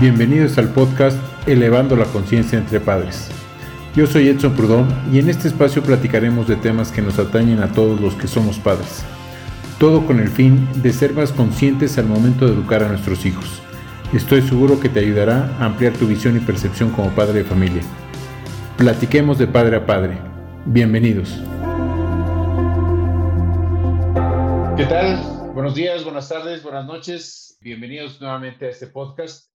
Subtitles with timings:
[0.00, 3.28] Bienvenidos al podcast Elevando la Conciencia entre Padres.
[3.94, 7.70] Yo soy Edson Prudón y en este espacio platicaremos de temas que nos atañen a
[7.70, 9.04] todos los que somos padres.
[9.78, 13.60] Todo con el fin de ser más conscientes al momento de educar a nuestros hijos.
[14.14, 17.82] Estoy seguro que te ayudará a ampliar tu visión y percepción como padre de familia.
[18.78, 20.16] Platiquemos de padre a padre.
[20.64, 21.28] Bienvenidos.
[24.78, 25.52] ¿Qué tal?
[25.52, 27.58] Buenos días, buenas tardes, buenas noches.
[27.60, 29.49] Bienvenidos nuevamente a este podcast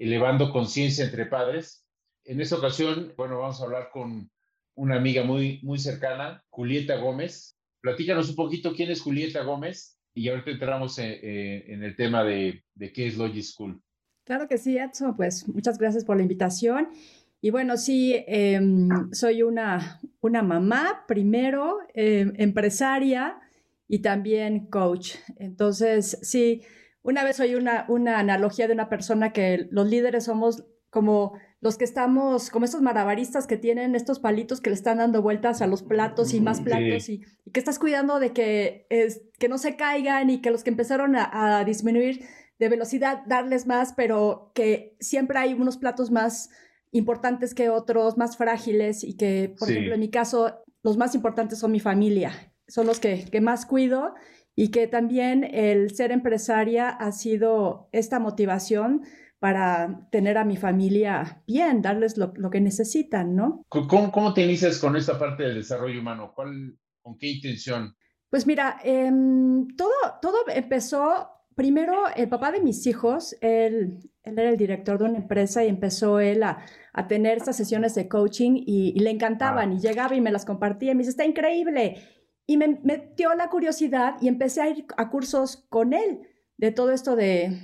[0.00, 1.84] elevando conciencia entre padres.
[2.24, 4.30] En esta ocasión, bueno, vamos a hablar con
[4.74, 7.58] una amiga muy, muy cercana, Julieta Gómez.
[7.82, 13.06] Platícanos un poquito quién es Julieta Gómez y ahorita entramos en, el tema de, qué
[13.06, 13.82] es Logic School.
[14.24, 16.88] Claro que sí, Edson, pues muchas gracias por la invitación.
[17.42, 23.38] Y bueno, sí, em, soy una, una mamá primero, em, empresaria
[23.86, 25.16] y también coach.
[25.36, 26.62] Entonces, sí,
[27.02, 31.76] una vez oí una, una analogía de una persona que los líderes somos como los
[31.76, 35.66] que estamos, como estos malabaristas que tienen estos palitos que le están dando vueltas a
[35.66, 39.76] los platos y más platos y, que estás cuidando de que, es, que no se
[39.76, 42.24] caigan y que los que empezaron a, disminuir
[42.58, 46.50] de velocidad, darles más, pero que siempre hay unos platos más
[46.92, 51.58] importantes que otros, más frágiles y que, por ejemplo, en mi caso, los más importantes
[51.58, 54.14] son mi familia, son los que, que más cuido
[54.60, 59.04] y que también el ser empresaria ha sido esta motivación
[59.38, 63.64] para tener a mi familia bien, darles lo, que necesitan, ¿no?
[63.70, 66.32] ¿Cómo, ¿Cómo, te inicias con esta parte del desarrollo humano?
[66.34, 67.96] ¿Cuál, ¿Con qué intención?
[68.28, 74.50] Pues mira, em, todo, todo empezó, primero el papá de mis hijos, él, él era
[74.50, 76.58] el director de una empresa y empezó él a,
[76.92, 79.74] a tener estas sesiones de coaching y, le encantaban ah.
[79.74, 81.96] y llegaba y me las compartía y me dice, está increíble.
[82.50, 86.22] Y me metió la curiosidad y empecé a ir a cursos con él
[86.56, 87.62] de todo esto de,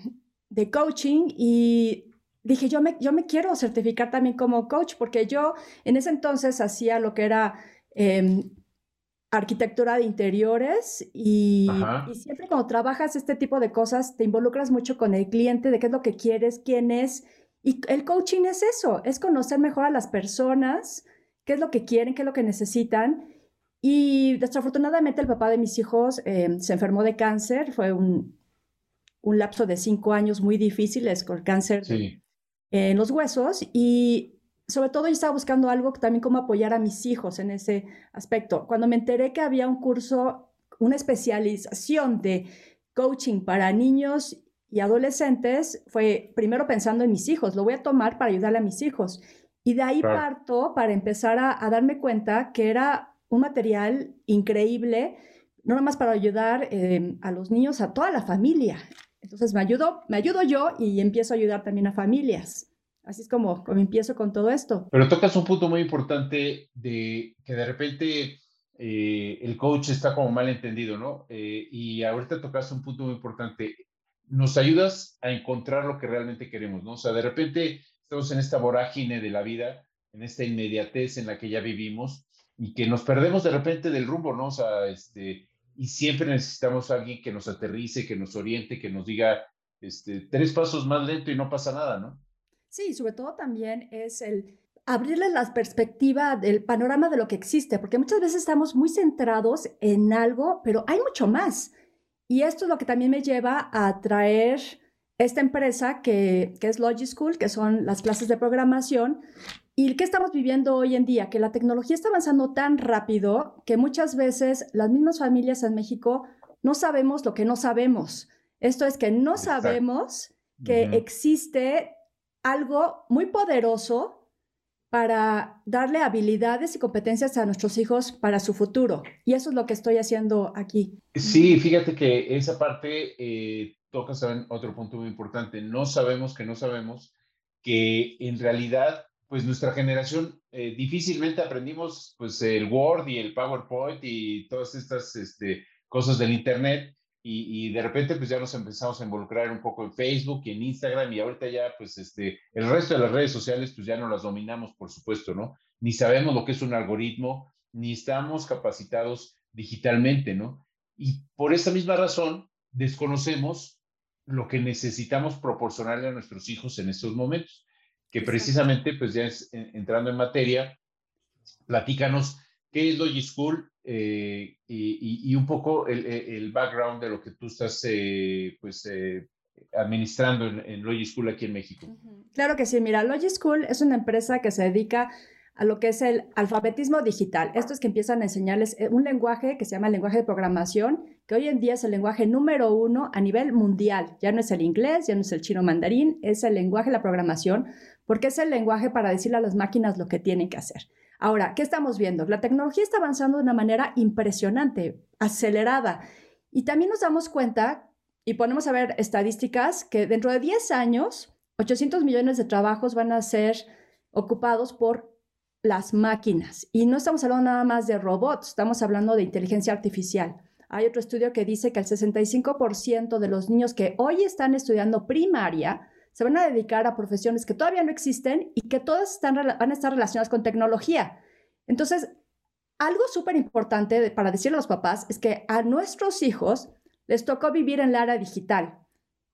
[0.48, 2.12] de coaching y
[2.44, 6.60] dije, yo me, yo me quiero certificar también como coach porque yo en ese entonces
[6.60, 7.58] hacía lo que era
[7.96, 8.48] em,
[9.32, 11.66] arquitectura de interiores y,
[12.08, 15.80] y, siempre cuando trabajas este tipo de cosas te involucras mucho con el cliente de
[15.80, 17.24] qué es lo que quieres, quién es.
[17.60, 21.04] Y el coaching es eso, es conocer mejor a las personas,
[21.44, 23.34] qué es lo que quieren, qué es lo que necesitan
[23.88, 28.36] y desafortunadamente el papá de mis hijos em, se enfermó de cáncer, fue un,
[29.22, 31.84] un, lapso de cinco años muy difíciles con cáncer
[32.72, 33.60] en los huesos.
[33.72, 37.84] Y sobre todo yo estaba buscando algo también como apoyar a mis hijos en ese
[38.12, 38.66] aspecto.
[38.66, 42.46] Cuando me enteré que había un curso, una especialización de
[42.92, 48.18] coaching para niños y adolescentes, fue primero pensando en mis hijos, lo voy a tomar
[48.18, 49.22] para ayudarle a mis hijos.
[49.62, 55.16] Y de ahí parto para empezar a, a darme cuenta que era un material increíble,
[55.64, 58.78] no nada más para ayudar eh, a los niños, a toda la familia.
[59.20, 62.70] Entonces me ayudo, me ayudo yo y empiezo a ayudar también a familias.
[63.02, 64.88] Así es como, como empiezo con todo esto.
[64.90, 68.40] Pero tocas un punto muy importante de que de repente
[68.78, 71.26] eh, el coach está como mal entendido, ¿no?
[71.28, 73.76] Eh, y ahorita tocas un punto muy importante.
[74.28, 76.92] Nos ayudas a encontrar lo que realmente queremos, ¿no?
[76.92, 81.26] O sea, de repente estamos en esta vorágine de la vida, en esta inmediatez en
[81.26, 82.26] la que ya vivimos,
[82.58, 84.46] y que nos perdemos de repente del rumbo, ¿no?
[84.46, 88.90] O sea, este, y siempre necesitamos a alguien que nos aterrice, que nos oriente, que
[88.90, 89.44] nos diga
[89.80, 92.18] este, tres pasos más lento y no pasa nada, ¿no?
[92.68, 97.78] Sí, sobre todo también es el abrirles la perspectiva del panorama de lo que existe,
[97.78, 101.72] porque muchas veces estamos muy centrados en algo, pero hay mucho más.
[102.28, 104.60] Y esto es lo que también me lleva a traer
[105.18, 109.22] esta empresa que, que es Logic School, que son las clases de programación,
[109.78, 111.28] ¿Y qué estamos viviendo hoy en día?
[111.28, 116.26] Que la tecnología está avanzando tan rápido que muchas veces las mismas familias en México
[116.62, 118.30] no sabemos lo que no sabemos.
[118.58, 120.32] Esto es que no sabemos
[120.64, 121.94] que existe
[122.42, 124.30] algo muy poderoso
[124.88, 129.02] para darle habilidades y competencias a nuestros hijos para su futuro.
[129.26, 130.98] Y eso es lo que estoy haciendo aquí.
[131.14, 135.60] Sí, fíjate que esa parte eh, toca saber otro punto muy importante.
[135.60, 137.12] No sabemos que no sabemos
[137.60, 144.00] que en realidad pues nuestra generación eh, difícilmente aprendimos pues el Word y el PowerPoint
[144.02, 146.96] y todas estas este, cosas del Internet
[147.28, 150.62] y, de repente pues ya nos empezamos a involucrar un poco en Facebook y en
[150.62, 154.08] Instagram y ahorita ya pues este, el resto de las redes sociales pues ya no
[154.08, 155.58] las dominamos por supuesto, ¿no?
[155.80, 160.64] Ni sabemos lo que es un algoritmo, ni estamos capacitados digitalmente, ¿no?
[160.96, 163.80] Y por esa misma razón desconocemos
[164.24, 167.66] lo que necesitamos proporcionarle a nuestros hijos en estos momentos
[168.10, 170.78] que precisamente, pues ya es, entrando en materia,
[171.66, 172.38] platícanos
[172.70, 177.46] qué es Logic School eh, y, un poco el, el, background de lo que tú
[177.46, 179.28] estás eh, pues, eh,
[179.72, 181.96] administrando en, en Logi School aquí en México.
[182.34, 185.10] Claro que sí, mira, Logi School es una empresa que se dedica
[185.56, 187.50] a lo que es el alfabetismo digital.
[187.54, 190.24] Esto es que empiezan a enseñarles eh, un lenguaje que se llama el lenguaje de
[190.24, 194.16] programación, que hoy en día es el lenguaje número uno a nivel mundial.
[194.20, 196.96] Ya no es el inglés, ya no es el chino mandarín, es el lenguaje de
[196.96, 197.66] la programación,
[198.06, 200.88] porque es el lenguaje para decirle a las máquinas lo que tienen que hacer.
[201.18, 202.24] Ahora, ¿qué estamos viendo?
[202.26, 206.00] La tecnología está avanzando de una manera impresionante, acelerada.
[206.50, 207.90] Y también nos damos cuenta,
[208.24, 213.12] y ponemos a ver estadísticas, que dentro de 10 años, 800 millones de trabajos van
[213.12, 213.56] a ser
[214.10, 215.16] ocupados por
[215.62, 216.68] las máquinas.
[216.72, 220.36] Y no estamos hablando nada más de robots, estamos hablando de inteligencia artificial.
[220.68, 225.06] Hay otro estudio que dice que el 65% de los niños que hoy están estudiando
[225.06, 229.34] primaria se van a dedicar a profesiones que todavía no existen y que todas están,
[229.34, 231.20] van a estar relacionadas con tecnología.
[231.66, 232.08] Entonces,
[232.78, 236.70] algo súper importante para decirle a los papás es que a nuestros hijos
[237.06, 238.78] les tocó vivir en la era digital.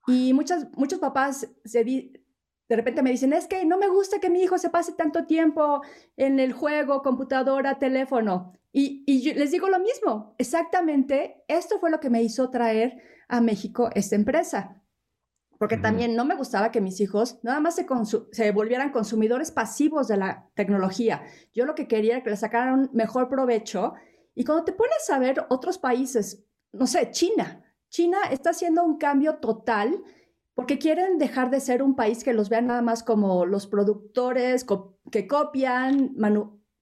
[0.07, 4.41] Y muchos papás se, de repente me dicen, es que no me gusta que mi
[4.41, 5.83] hijo se pase tanto tiempo
[6.17, 8.51] en el juego, computadora, teléfono.
[8.73, 13.39] Y, y les digo lo mismo, exactamente, esto fue lo que me hizo traer a
[13.39, 14.82] México esta empresa.
[15.63, 17.85] Porque también no me gustaba que mis hijos nada más se,
[18.33, 21.23] se volvieran consumidores pasivos de la tecnología.
[21.53, 23.93] Yo lo que quería era que le sacaran mejor provecho.
[24.35, 26.43] Y cuando te pones a ver otros países,
[26.73, 30.03] no sé, China, China está haciendo un cambio total
[30.53, 34.65] porque quieren dejar de ser un país que los vean nada más como los productores
[35.11, 36.13] que copian,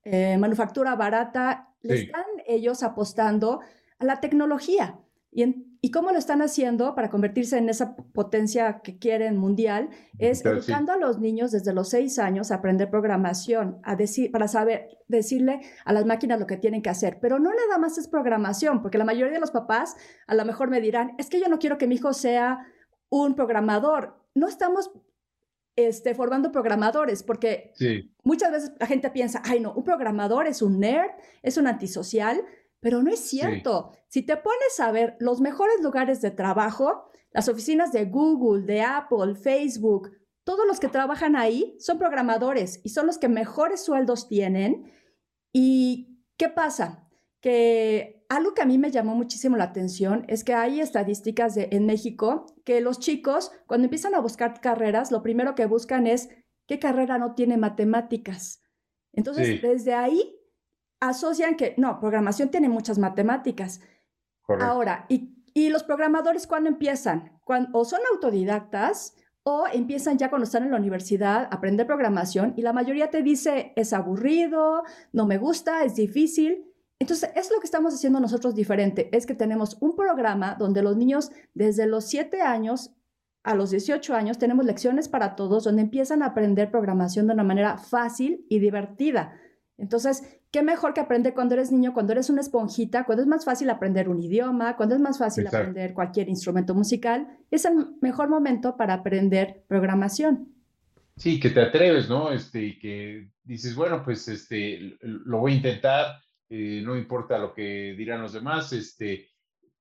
[0.05, 3.59] eh, manufactura barata, le están ellos apostando
[3.99, 4.99] a la tecnología.
[5.31, 9.89] ¿Y, ¿Y, cómo lo están haciendo para convertirse en esa potencia que quieren mundial?
[10.19, 14.47] Es educando a los niños desde los seis años a aprender programación, a decir, para
[14.47, 17.19] saber decirle a las máquinas lo que tienen que hacer.
[17.19, 19.95] Pero no nada más es programación, porque la mayoría de los papás
[20.27, 22.59] a lo mejor me dirán, es que yo no quiero que mi hijo sea
[23.09, 24.15] un programador.
[24.35, 24.91] No estamos
[25.75, 27.73] este, formando programadores, porque
[28.23, 31.11] muchas veces la gente piensa, ay no, un programador es un nerd,
[31.41, 32.43] es un antisocial,
[32.81, 33.91] pero no es cierto.
[34.09, 38.81] Si te pones a ver los mejores lugares de trabajo, las oficinas de Google, de
[38.81, 40.11] Apple, Facebook,
[40.43, 44.91] todos los que trabajan ahí son programadores y son los que mejores sueldos tienen.
[45.53, 47.07] ¿Y qué pasa?
[47.39, 51.69] Que algo que a mí me llamó muchísimo la atención es que hay estadísticas de,
[51.71, 56.29] en México que los chicos, cuando empiezan a buscar carreras, lo primero que buscan es
[56.65, 58.63] qué carrera no tiene matemáticas.
[59.13, 60.40] Entonces, desde ahí
[61.01, 63.81] asocian que, no, programación tiene muchas matemáticas.
[64.47, 65.29] Ahora, y,
[65.69, 67.39] los programadores cuando empiezan?
[67.43, 72.53] Cuando, o son autodidactas o empiezan ya cuando están en la universidad a aprender programación
[72.55, 76.71] y la mayoría te dice, es aburrido, no me gusta, es difícil.
[76.99, 80.95] Entonces, es lo que estamos haciendo nosotros diferente, es que tenemos un programa donde los
[80.95, 82.91] niños desde los 7 años
[83.43, 87.43] a los 18 años tenemos lecciones para todos donde empiezan a aprender programación de una
[87.43, 89.33] manera fácil y divertida.
[89.77, 93.45] Entonces, ¿qué mejor que aprender cuando eres niño, cuando eres una esponjita, cuando es más
[93.45, 97.27] fácil aprender un idioma, cuando es más fácil aprender cualquier instrumento musical?
[97.49, 100.53] Es el mejor momento para aprender programación.
[101.15, 102.31] Sí, que te atreves, ¿no?
[102.31, 106.05] Este, que dices, bueno, pues este, lo voy a intentar,
[106.49, 109.29] eh, no importa lo que dirán los demás, este,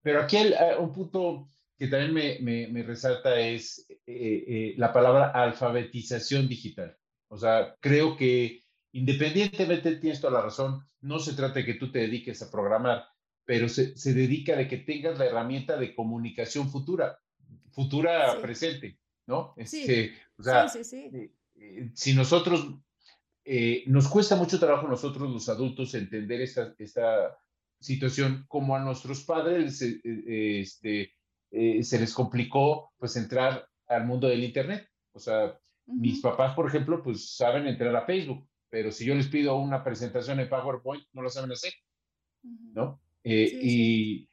[0.02, 6.46] pero aquí eh, un punto que también me, me, resalta es eh, la palabra alfabetización
[6.46, 6.94] digital.
[7.28, 11.90] O sea, creo que independientemente, tienes toda la razón, no se trata de que tú
[11.90, 13.04] te dediques a programar,
[13.44, 17.18] pero se, se dedica de que tengas la herramienta de comunicación futura,
[17.70, 19.54] futura presente, ¿no?
[19.64, 19.80] Sí.
[19.80, 21.10] Este, o sea, sí, sí,
[21.94, 22.74] si nosotros
[23.44, 27.36] eh, nos cuesta mucho trabajo nosotros los adultos entender esta, esta
[27.80, 31.14] situación como a nuestros padres eh, eh, este,
[31.82, 34.88] se les complicó pues entrar al mundo del Internet.
[35.12, 39.28] O sea, mis papás, por ejemplo, pues saben entrar a Facebook, pero si yo les
[39.28, 41.72] pido una presentación en PowerPoint, no lo saben hacer,
[42.42, 43.00] ¿no?
[43.22, 44.28] y,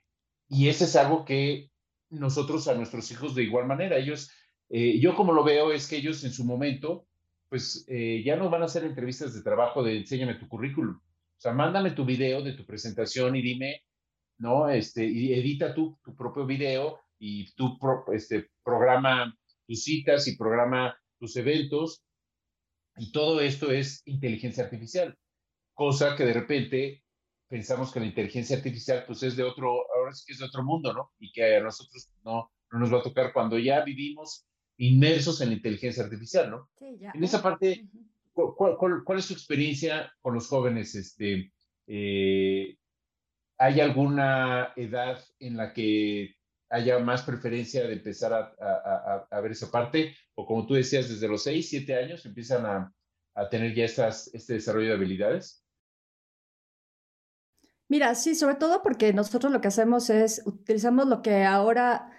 [0.48, 1.72] y ese es algo que
[2.10, 4.32] nosotros a nuestros hijos de igual manera, ellos,
[4.70, 7.08] yo como lo veo es que ellos en su momento
[7.50, 10.96] pues eh, ya no van a hacer entrevistas de trabajo de enséñame tu currículum.
[10.96, 13.84] O sea, mándame tu video de tu presentación y dime,
[14.40, 14.70] ¿no?
[14.70, 17.78] Este, y edita tú tu propio video y tú
[18.12, 22.04] este, programa tus citas y programa tus eventos.
[22.98, 25.18] Y todo esto es inteligencia artificial,
[25.74, 27.04] cosa que de repente
[27.48, 30.64] pensamos que la inteligencia artificial pues es de otro, ahora sí que es de otro
[30.64, 31.12] mundo, ¿no?
[31.20, 34.46] Y que a nosotros no, no nos va a tocar cuando ya vivimos
[34.78, 36.70] inmersos en la inteligencia artificial, ¿no?
[36.78, 37.12] Sí, ya.
[37.14, 37.88] En esa parte,
[38.34, 40.94] ¿cuál, es su experiencia con los jóvenes?
[40.96, 41.52] Este,
[41.88, 42.78] eh,
[43.58, 46.37] ¿Hay alguna edad en la que
[46.70, 51.28] haya más preferencia de empezar a, a, ver esa parte, o como tú decías, desde
[51.28, 52.94] los 6, 7 años empiezan a,
[53.52, 55.64] tener ya estas, este desarrollo de habilidades?
[57.88, 62.12] Mira, sí, sobre todo porque nosotros lo que hacemos es, utilizamos lo que ahora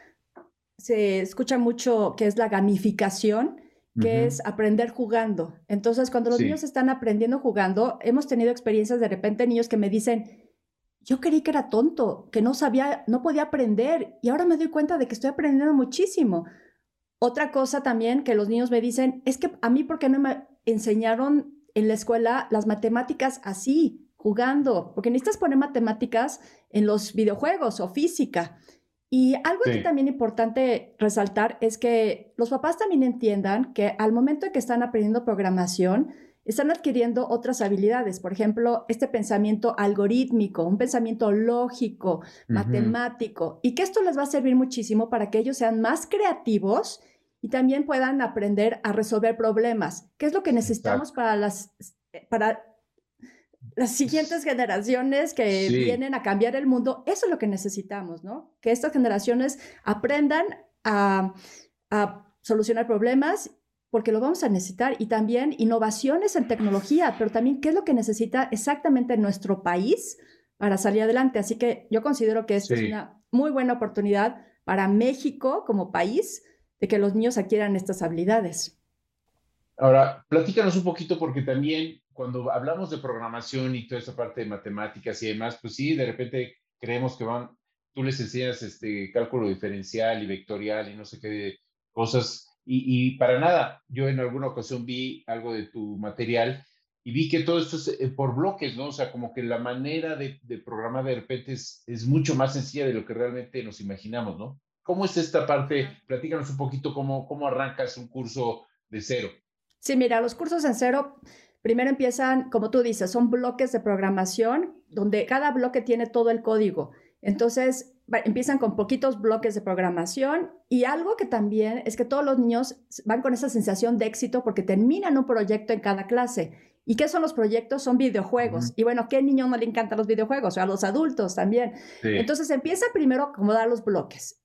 [0.78, 3.61] se escucha mucho, que es la gamificación,
[4.00, 5.59] que es aprender jugando.
[5.67, 9.90] Entonces, cuando los niños están aprendiendo jugando, hemos tenido experiencias de repente niños que me
[9.90, 10.48] dicen,
[11.09, 14.69] yo creí que era tonto, que no sabía, no podía aprender y ahora me doy
[14.69, 16.45] cuenta de que estoy aprendiendo muchísimo.
[17.19, 20.21] Otra cosa también que los niños me dicen es que a mí, ¿por qué no
[20.21, 24.93] me enseñaron en la escuela las matemáticas así, jugando?
[24.95, 28.59] Porque necesitas poner matemáticas en los videojuegos o física.
[29.09, 34.45] Y algo que también importante resaltar es que los papás también entiendan que al momento
[34.45, 36.12] en que están aprendiendo programación,
[36.50, 43.83] están adquiriendo otras habilidades, por ejemplo, este pensamiento algorítmico, un pensamiento lógico, matemático, y que
[43.83, 47.00] esto les va a servir muchísimo para que ellos sean más creativos
[47.40, 51.75] y también puedan aprender a resolver problemas, que es lo que necesitamos para las
[52.31, 52.64] para
[53.76, 58.57] las siguientes generaciones que vienen a cambiar el mundo, eso es lo que necesitamos, ¿no?
[58.61, 60.47] Que estas generaciones aprendan
[60.85, 61.35] a,
[62.40, 63.50] solucionar problemas
[63.90, 67.85] porque lo vamos a necesitar y también innovaciones en tecnología, pero también qué es lo
[67.85, 70.18] que necesita exactamente nuestro país
[70.59, 71.38] para salir adelante.
[71.38, 76.42] Así que yo considero que esto es una muy buena oportunidad para México como país
[76.80, 78.78] de que los niños adquieran estas habilidades.
[79.78, 84.49] Ahora, platícanos un poquito porque también cuando hablamos de programación y toda esa parte de
[84.49, 87.50] matemáticas y demás, pues sí, de repente creemos que van,
[87.95, 91.59] tú les enseñas este cálculo diferencial y vectorial y no sé qué
[91.92, 96.65] cosas, y, para nada, yo en alguna ocasión vi algo de tu material
[97.03, 98.87] y vi que todo esto es eh, por bloques, ¿no?
[98.87, 102.87] O sea, como que la manera de, programar de repente es, es, mucho más sencilla
[102.87, 104.61] de lo que realmente nos imaginamos, ¿no?
[104.83, 105.89] ¿Cómo es esta parte?
[106.07, 109.29] Platícanos un poquito cómo, cómo arrancas un curso de cero.
[109.81, 111.21] Sí, mira, los cursos en cero
[111.63, 116.43] Primero empiezan, como tú dices, son bloques de programación donde cada bloque tiene todo el
[116.43, 116.93] código.
[117.21, 122.38] Entonces, empiezan con poquitos bloques de programación y algo que también es que todos los
[122.38, 126.53] niños van con esa sensación de éxito porque terminan un proyecto en cada clase.
[126.85, 127.83] ¿Y qué son los proyectos?
[127.83, 128.73] Son videojuegos.
[128.75, 130.57] Y bueno, ¿qué niño no le encantan los videojuegos?
[130.57, 131.75] O a los adultos también.
[132.03, 134.38] Entonces empieza primero a acomodar los bloques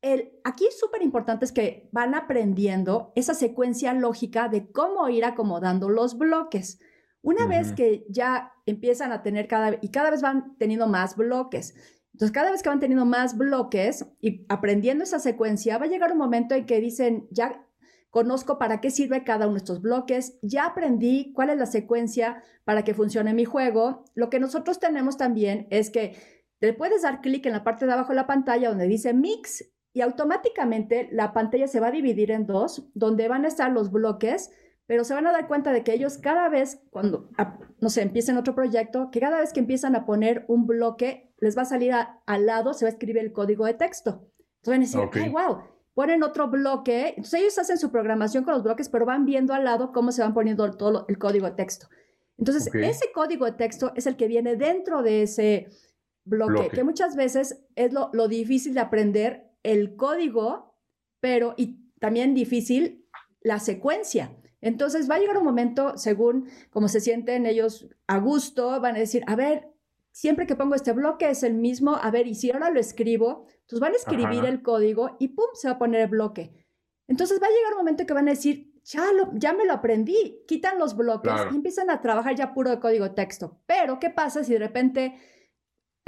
[0.00, 5.24] el, aquí es súper importante es que van aprendiendo esa secuencia lógica de cómo ir
[5.24, 6.78] acomodando los bloques.
[7.20, 11.74] Una vez que ya empiezan a tener cada y cada vez van teniendo más bloques.
[12.18, 16.10] Entonces, cada vez que van teniendo más bloques y aprendiendo esa secuencia, va a llegar
[16.10, 17.64] un momento en que dicen, ya
[18.10, 22.42] conozco para qué sirve cada uno de estos bloques, ya aprendí cuál es la secuencia
[22.64, 24.04] para que funcione mi juego.
[24.16, 26.16] Lo que nosotros tenemos también es que
[26.58, 29.64] le puedes dar clic en la parte de abajo de la pantalla donde dice Mix
[29.92, 33.92] y automáticamente la pantalla se va a dividir en dos, donde van a estar los
[33.92, 34.50] bloques,
[34.88, 37.28] pero se van a dar cuenta de que ellos cada vez, cuando,
[37.78, 41.58] no sé, empiecen otro proyecto, que cada vez que empiezan a poner un bloque, les
[41.58, 44.32] va a salir al lado, se va a escribir el código de texto.
[44.62, 45.58] Entonces van a decir, ay, wow,
[45.92, 47.08] ponen otro bloque.
[47.08, 50.22] Entonces ellos hacen su programación con los bloques, pero van viendo al lado cómo se
[50.22, 51.86] van poniendo todo el código de texto.
[52.38, 55.68] Entonces, ese código de texto es el que viene dentro de ese
[56.24, 60.78] bloque, que muchas veces es lo, lo difícil de aprender el código,
[61.20, 63.06] pero y también difícil
[63.42, 64.37] la secuencia.
[64.60, 68.98] Entonces va a llegar un momento, según cómo se sienten ellos a gusto, van a
[68.98, 69.68] decir, a ver,
[70.10, 73.46] siempre que pongo este bloque es el mismo, a ver, y si ahora lo escribo,
[73.60, 76.52] entonces van a escribir el código y pum, se va a poner el bloque.
[77.06, 80.44] Entonces va a llegar un momento que van a decir, ya, ya me lo aprendí,
[80.48, 83.60] quitan los bloques y empiezan a trabajar ya puro de código texto.
[83.66, 85.14] Pero, ¿qué pasa si de repente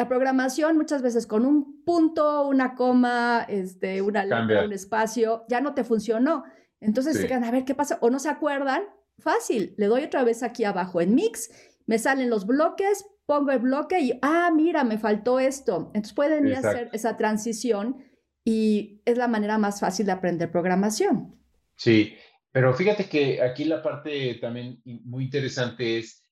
[0.01, 5.61] la programación muchas veces con un punto, una coma, este, una letra, un espacio, ya
[5.61, 6.45] no te funcionó.
[6.81, 8.85] Entonces se quedan, a ver qué pasa, o no se acuerdan,
[9.19, 11.51] fácil, le doy otra vez aquí abajo en mix,
[11.87, 15.91] me salen los bloques, pongo el bloque y, ah, mira, me faltó esto.
[15.95, 18.05] Entonces pueden ir a hacer esa transición
[18.45, 21.39] y es la manera más fácil de aprender programación.
[21.77, 22.15] Sí,
[22.53, 26.25] pero fíjate que aquí la parte también muy interesante es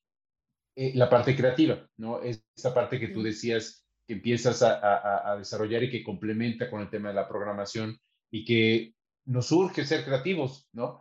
[0.76, 2.21] eh, la parte creativa, ¿no?
[2.23, 7.11] Esa parte que tú decías que empiezas a, desarrollar y que complementa con el tema
[7.11, 7.99] de la programación
[8.31, 8.95] y que
[9.28, 11.00] nos urge ser creativos, ¿no?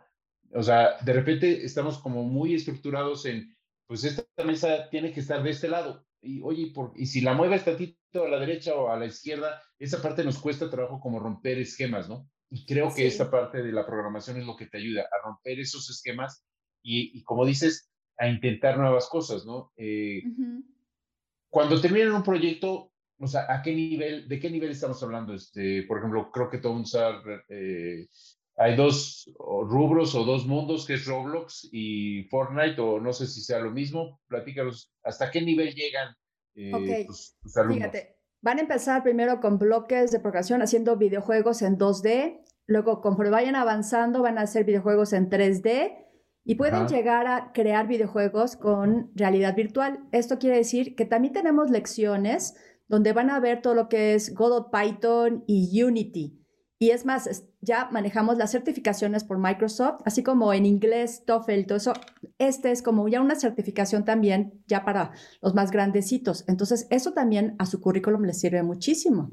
[0.52, 3.56] O sea, de repente estamos como muy estructurados en,
[3.86, 6.06] pues esta mesa tiene que estar de este lado.
[6.20, 9.62] Y oye, por, y si la mueves tantito a la derecha o a la izquierda,
[9.78, 12.28] esa parte nos cuesta trabajo como romper esquemas, ¿no?
[12.50, 15.60] Y creo que esta parte de la programación es lo que te ayuda a romper
[15.60, 16.44] esos esquemas
[16.82, 19.72] y, y como dices, a intentar nuevas cosas, ¿no?
[19.76, 20.22] Eh,
[21.50, 25.34] cuando terminan un proyecto, o sea, ¿a qué nivel, de qué nivel estamos hablando?
[25.34, 26.80] Este, por ejemplo, creo que todo
[27.48, 28.06] eh,
[28.56, 33.40] hay dos rubros o dos mundos, que es Roblox y Fortnite, o no sé si
[33.40, 34.20] sea lo mismo.
[34.28, 36.14] Platícanos, ¿hasta qué nivel llegan
[36.54, 37.36] eh, tus,
[37.68, 43.30] Fíjate, van a empezar primero con bloques de programación haciendo videojuegos en 2D, luego conforme
[43.30, 46.04] vayan avanzando van a hacer videojuegos en 3D
[46.44, 50.00] y pueden llegar a crear videojuegos con realidad virtual.
[50.12, 52.56] Esto quiere decir que también tenemos lecciones
[52.88, 56.38] donde van a ver todo lo que es Godot Python y Unity.
[56.80, 61.78] Y es más, ya manejamos las certificaciones por Microsoft, así como en inglés, TOEFL, todo
[61.78, 61.92] eso.
[62.38, 66.44] Este es como ya una certificación también ya para los más grandecitos.
[66.46, 69.32] Entonces, eso también a su currículum le sirve muchísimo.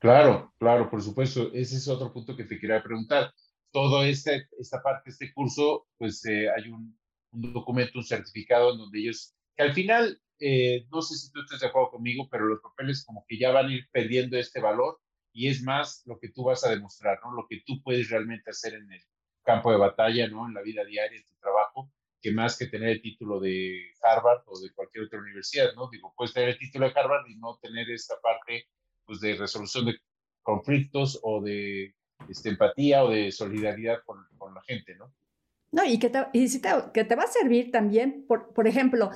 [0.00, 1.52] Claro, claro, por supuesto.
[1.52, 3.32] Ese es otro punto que te quería preguntar
[3.70, 6.98] todo este, esta parte, este curso, pues eh, hay un,
[7.30, 11.40] un, documento, un certificado en donde ellos, que al final, eh, no sé si tú
[11.40, 14.60] estás de acuerdo conmigo, pero los papeles como que ya van a ir perdiendo este
[14.60, 14.98] valor
[15.32, 17.32] y es más lo que tú vas a demostrar, ¿no?
[17.32, 19.00] Lo que tú puedes realmente hacer en el
[19.44, 20.48] campo de batalla, ¿no?
[20.48, 24.42] En la vida diaria, en tu trabajo, que más que tener el título de Harvard
[24.46, 25.88] o de cualquier otra universidad, ¿no?
[25.88, 28.66] Digo, puedes tener el título de Harvard y no tener esta parte,
[29.06, 29.98] pues, de resolución de
[30.42, 31.94] conflictos o de
[32.28, 35.14] este, empatía o de solidaridad con, con, la gente, ¿no?
[35.70, 38.66] No, y que te, y si te, que te va a servir también, por, por
[38.66, 39.10] ejemplo,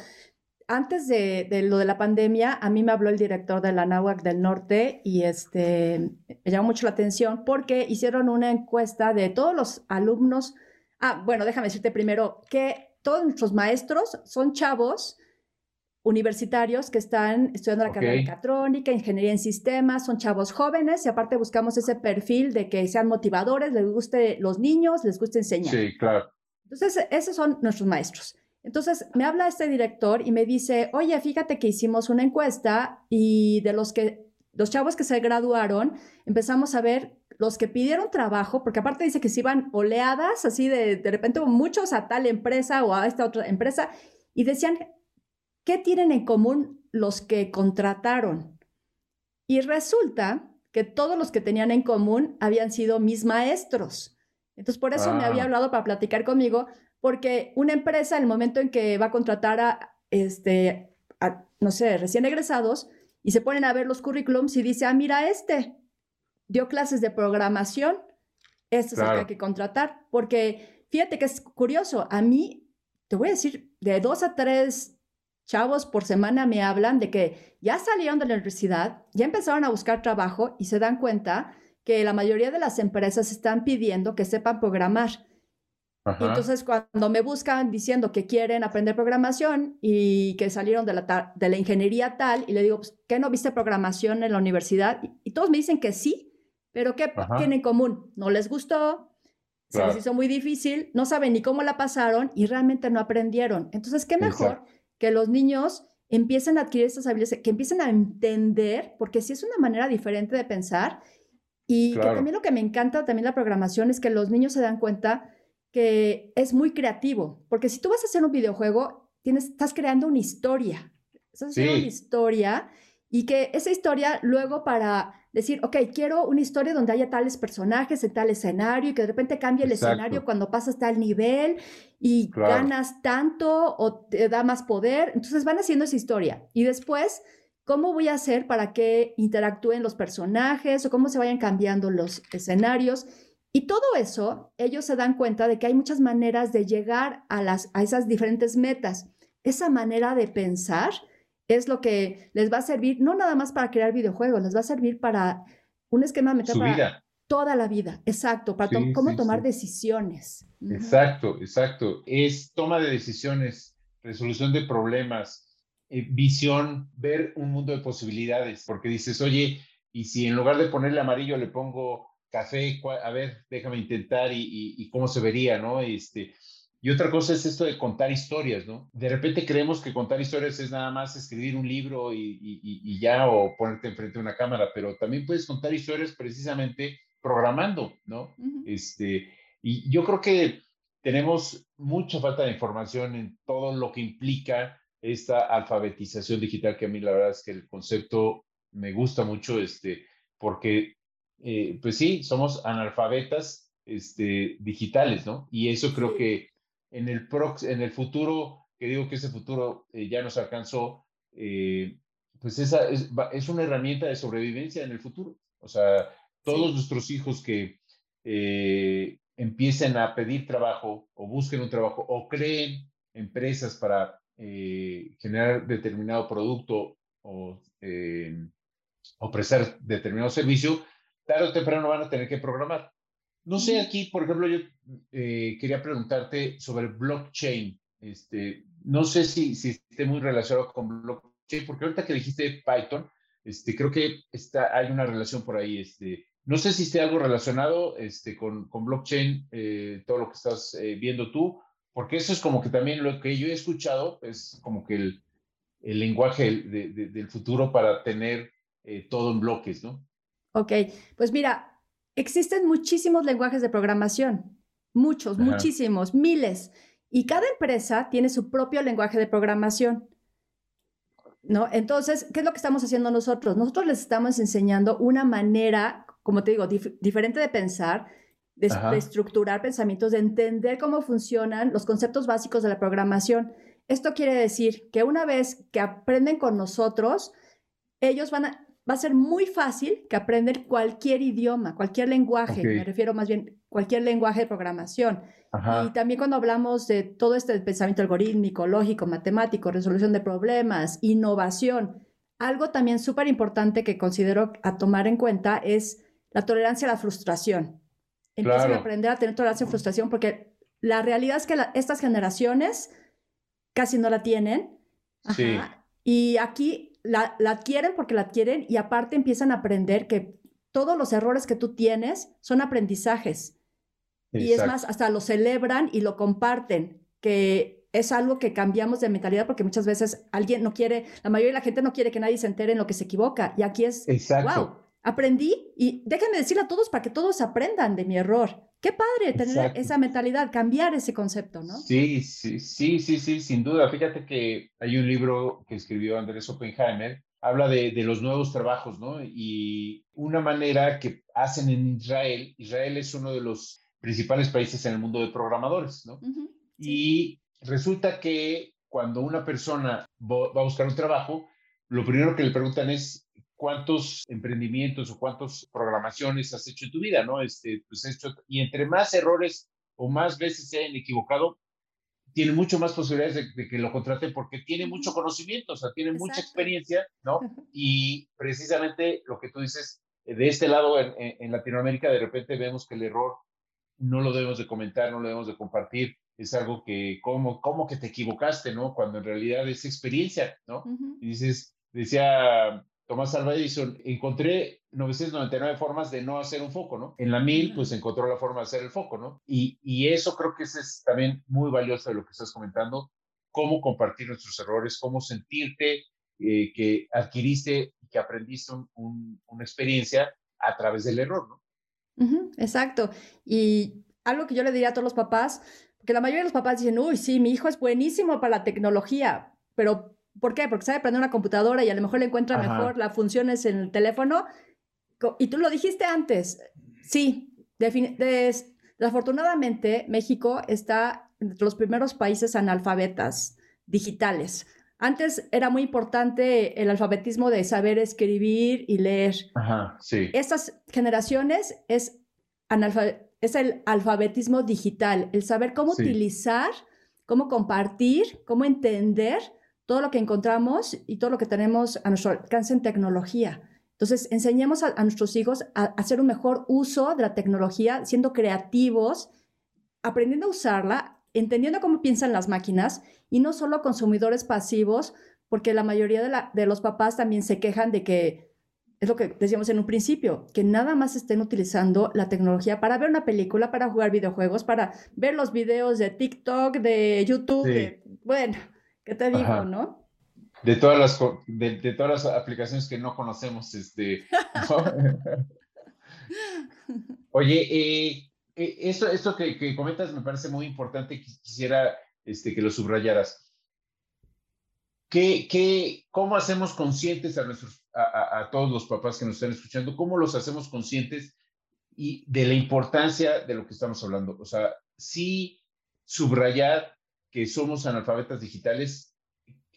[0.69, 3.87] antes de, de, lo de la pandemia, a mí me habló el director de la
[3.87, 9.29] NAWAC del Norte y este, me llamó mucho la atención porque hicieron una encuesta de
[9.29, 10.55] todos los alumnos.
[10.99, 15.17] Ah, bueno, déjame decirte primero que todos nuestros maestros son chavos
[16.03, 21.09] universitarios que están estudiando la carrera de mecatrónica, ingeniería en sistemas, son chavos jóvenes y
[21.09, 25.75] aparte buscamos ese perfil de que sean motivadores, les guste los niños, les guste enseñar.
[25.75, 26.31] Sí, claro.
[26.65, 28.37] Entonces, esos son nuestros maestros.
[28.67, 33.61] Entonces, me habla este director y me dice, oye, fíjate que hicimos una encuesta y
[33.61, 35.93] de los que, los chavos que se graduaron,
[36.25, 40.69] empezamos a ver los que pidieron trabajo, porque aparte dice que se iban oleadas, así
[40.69, 43.91] de, de repente muchos a tal empresa o a esta otra empresa,
[44.35, 44.77] y decían,
[45.65, 48.59] ¿qué tienen en común los que contrataron?
[49.47, 54.19] Y resulta que todos los que tenían en común habían sido mis maestros.
[54.57, 55.45] Entonces, por eso me había ah.
[55.45, 56.67] hablado para platicar conmigo,
[57.01, 60.97] porque una empresa, en el momento en que va a contratar a, este,
[61.61, 62.89] no sé, recién egresados,
[63.23, 65.77] y se ponen a ver los currículums y dice, ah, mira, este
[66.49, 67.97] dio clases de programación,
[68.71, 72.71] este es el que hay que contratar, porque fíjate que es curioso, a mí,
[73.09, 74.97] te voy a decir, de dos a tres
[75.47, 79.71] chavos por semana me hablan de que ya salieron de la universidad, ya empezaron a
[79.71, 81.55] buscar trabajo y se dan cuenta
[81.85, 85.27] que la mayoría de las empresas están pidiendo que sepan programar.
[86.07, 91.49] Entonces, cuando me buscan diciendo que quieren aprender programación y que salieron de la, de
[91.49, 95.01] la ingeniería tal, y le digo, pues, ¿qué no viste programación en la universidad?
[95.25, 96.33] Y, todos me dicen que sí,
[96.73, 98.13] pero ¿qué tienen en común?
[98.17, 99.13] No les gustó,
[99.69, 103.69] se les hizo muy difícil, no saben ni cómo la pasaron y realmente no aprendieron.
[103.73, 104.63] Entonces, ¿qué mejor?
[104.99, 109.43] que los niños empiecen a adquirir estas habilidades, que empiecen a entender, porque sí es
[109.43, 111.01] una manera diferente de pensar.
[111.67, 114.61] Y que también lo que me encanta también la programación es que los niños se
[114.61, 115.31] dan cuenta
[115.77, 120.07] que es muy creativo, porque si tú vas a hacer un videojuego, tienes, estás creando
[120.07, 120.91] una historia,
[121.35, 122.71] estás haciendo una historia
[123.11, 128.03] y que esa historia luego para decir, ok, quiero una historia donde haya tales personajes
[128.05, 131.59] en tal escenario y que de repente cambie el escenario cuando pasas tal nivel
[132.01, 135.13] y ganas tanto o te da más poder.
[135.15, 136.49] Entonces van haciendo esa historia.
[136.55, 137.21] Y después,
[137.65, 142.23] ¿cómo voy a hacer para que interactúen los personajes o cómo se vayan cambiando los
[142.33, 143.07] escenarios?
[143.57, 147.43] Y todo eso, ellos se dan cuenta de que hay muchas maneras de llegar a,
[147.43, 149.09] las, a esas diferentes metas.
[149.45, 150.91] Esa manera de pensar
[151.49, 154.61] es lo que les va a servir, no nada más para crear videojuegos, les va
[154.61, 155.43] a servir para
[155.89, 158.03] un esquema mental para toda la vida.
[158.05, 160.47] Exacto, para cómo tomar decisiones.
[160.61, 162.03] Exacto, exacto.
[162.05, 165.57] Es toma de decisiones, resolución de problemas,
[165.89, 170.69] eh, visión, ver un mundo de posibilidades, porque dices, oye, y si en lugar de
[170.69, 175.81] ponerle amarillo le pongo café, a ver, déjame intentar y, y cómo se vería, ¿no?
[175.81, 176.35] Este,
[176.87, 178.89] y otra cosa es esto de contar historias, ¿no?
[178.93, 183.57] De repente creemos que contar historias es nada más escribir un libro y, ya o
[183.57, 188.37] ponerte enfrente de una cámara, pero también puedes contar historias precisamente programando, ¿no?
[188.67, 190.63] este, y yo creo que
[191.03, 196.89] tenemos mucha falta de información en todo lo que implica esta alfabetización digital, que a
[196.89, 200.07] mí la verdad es que el concepto me gusta mucho, este,
[200.39, 200.96] porque,
[201.43, 205.49] eh, pues sí, somos analfabetas este, digitales, ¿no?
[205.51, 206.51] Y eso creo que
[206.91, 207.29] en el,
[207.63, 211.99] en el futuro, que digo que ese futuro eh, ya nos alcanzó, eh,
[212.41, 215.37] pues esa es, es, una herramienta de sobrevivencia en el futuro.
[215.61, 216.09] O sea,
[216.43, 217.81] todos nuestros hijos que
[219.37, 226.99] empiecen a pedir trabajo o busquen un trabajo o creen empresas para generar determinado producto
[227.23, 227.61] o,
[229.19, 230.85] o prestar determinado servicio,
[231.27, 232.93] tarde o temprano van a tener que programar.
[233.45, 234.59] No sé, aquí, por ejemplo, yo
[235.13, 237.79] eh, quería preguntarte sobre blockchain.
[238.01, 243.09] Este, no sé si, si esté muy relacionado con blockchain, porque ahorita que dijiste Python,
[243.45, 245.79] este, creo que está, hay una relación por ahí.
[245.79, 250.35] Este, no sé si esté algo relacionado este, con, con blockchain, eh, todo lo que
[250.35, 251.61] estás eh, viendo tú,
[251.93, 255.23] porque eso es como que también lo que yo he escuchado, es como que el,
[255.83, 258.53] el lenguaje del futuro para tener
[259.09, 260.07] todo en bloques, ¿no?
[260.57, 260.73] Ok,
[261.17, 261.77] pues mira,
[262.17, 264.59] Existen muchísimos lenguajes de programación,
[264.95, 266.73] muchos, muchísimos, miles.
[267.11, 270.09] Y cada empresa tiene su propio lenguaje de programación.
[271.43, 271.69] ¿No?
[271.71, 273.57] Entonces, ¿qué es lo que estamos haciendo nosotros?
[273.57, 278.07] Nosotros les estamos enseñando una manera, como te digo, diferente de pensar,
[278.57, 283.53] de, de, estructurar pensamientos, de entender cómo funcionan los conceptos básicos de la programación.
[283.89, 287.33] Esto quiere decir que una vez que aprenden con nosotros,
[288.01, 292.85] ellos van a, va a ser muy fácil que aprender cualquier idioma, cualquier lenguaje, me
[292.85, 295.23] refiero más bien cualquier lenguaje de programación.
[295.87, 302.07] Y también cuando hablamos de todo este pensamiento algorítmico, lógico, matemático, resolución de problemas, innovación,
[302.39, 306.99] algo también súper importante que considero a tomar en cuenta es la tolerancia a la
[306.99, 307.81] frustración.
[308.37, 312.01] Empiezan a aprender a tener tolerancia a la frustración porque la realidad es que estas
[312.01, 312.91] generaciones
[313.73, 314.79] casi no la tienen.
[316.05, 320.39] Y aquí la, adquieren porque la adquieren y aparte empiezan a aprender que
[320.73, 323.59] todos los errores que tú tienes son aprendizajes.
[324.33, 329.09] Y es más, hasta lo celebran y lo comparten, que es algo que cambiamos de
[329.09, 332.21] mentalidad porque muchas veces alguien no quiere, la mayoría de la gente no quiere que
[332.21, 333.55] nadie se entere en lo que se equivoca.
[333.57, 338.05] Y aquí es, wow, aprendí y déjenme decirle a todos para que todos aprendan de
[338.05, 338.66] mi error.
[338.81, 341.77] Qué padre tener esa mentalidad, cambiar ese concepto, ¿no?
[341.79, 343.89] Sí, sí, sí, sí, sí, sin duda.
[343.89, 348.99] Fíjate que hay un libro que escribió Andrés Oppenheimer, habla de, de, los nuevos trabajos,
[348.99, 349.23] ¿no?
[349.23, 354.93] Y una manera que hacen en Israel, Israel es uno de los principales países en
[354.93, 356.21] el mundo de programadores, ¿no?
[356.79, 361.49] Y resulta que cuando una persona va a buscar un trabajo,
[361.89, 363.26] lo primero que le preguntan es,
[363.57, 367.41] cuántos emprendimientos o cuántas programaciones has hecho en tu vida, ¿no?
[367.41, 371.59] Este, pues hecho, y entre más errores o más veces se hayan equivocado,
[372.33, 376.13] tiene mucho más posibilidades de, que lo contraten porque tiene mucho conocimiento, o sea, tiene
[376.13, 377.41] mucha experiencia, ¿no?
[377.73, 382.87] Y precisamente lo que tú dices, de este lado en, en, Latinoamérica, de repente vemos
[382.87, 383.37] que el error
[383.99, 387.87] no lo debemos de comentar, no lo debemos de compartir, es algo que, como, como
[387.87, 388.95] que te equivocaste, ¿no?
[388.95, 390.85] Cuando en realidad es experiencia, ¿no?
[391.21, 397.15] Y dices, decía Tomás Alva Edison, encontré 999 formas de no hacer un foco, ¿no?
[397.19, 399.43] En la mil, pues encontró la forma de hacer el foco, ¿no?
[399.47, 403.13] Y, y eso creo que es también muy valioso de lo que estás comentando,
[403.53, 406.05] cómo compartir nuestros errores, cómo sentirte
[406.39, 411.63] eh, que adquiriste, que aprendiste una experiencia a través del error, ¿no?
[412.57, 413.11] exacto.
[413.45, 415.63] Y algo que yo le diría a todos los papás,
[415.99, 418.65] porque la mayoría de los papás dicen, uy, sí, mi hijo es buenísimo para la
[418.65, 420.69] tecnología, pero ¿Por qué?
[420.69, 423.79] Porque sabe aprender una computadora y a lo mejor le encuentra mejor las funciones en
[423.79, 424.45] el teléfono.
[425.39, 426.61] Y tú lo dijiste antes.
[427.03, 434.67] Sí, desafortunadamente México está entre los primeros países analfabetas digitales.
[434.99, 439.35] Antes era muy importante el alfabetismo de saber escribir y leer.
[439.55, 440.31] Ajá, sí.
[440.33, 442.19] Estas generaciones es,
[443.41, 446.71] es el alfabetismo digital, el saber cómo utilizar,
[447.27, 449.41] cómo compartir, cómo entender
[449.87, 453.63] todo lo que encontramos y todo lo que tenemos a nuestro alcance en tecnología.
[453.93, 459.31] Entonces, enseñemos a, nuestros hijos a, hacer un mejor uso de la tecnología, siendo creativos,
[460.03, 465.15] aprendiendo a usarla, entendiendo cómo piensan las máquinas y no solo consumidores pasivos,
[465.49, 468.55] porque la mayoría de, de los papás también se quejan de que,
[469.01, 472.99] es lo que decíamos en un principio, que nada más estén utilizando la tecnología para
[472.99, 478.57] ver una película, para jugar videojuegos, para ver los videos de TikTok, de YouTube, bueno,
[479.07, 480.05] ¿Qué te digo, no?
[480.65, 484.27] De todas las de, todas las aplicaciones que no conocemos, este.
[487.31, 491.21] Oye, eh, eh, esto, esto que, comentas me parece muy importante.
[491.21, 493.55] Quisiera este, que lo subrayaras.
[495.09, 499.53] ¿Qué, qué, cómo hacemos conscientes a, nuestros, a, a, todos los papás que nos están
[499.53, 499.97] escuchando?
[499.97, 501.39] ¿Cómo los hacemos conscientes
[501.95, 504.37] y de la importancia de lo que estamos hablando?
[504.37, 505.63] O sea, sí
[506.05, 506.96] subrayar
[507.31, 509.17] que somos analfabetas digitales,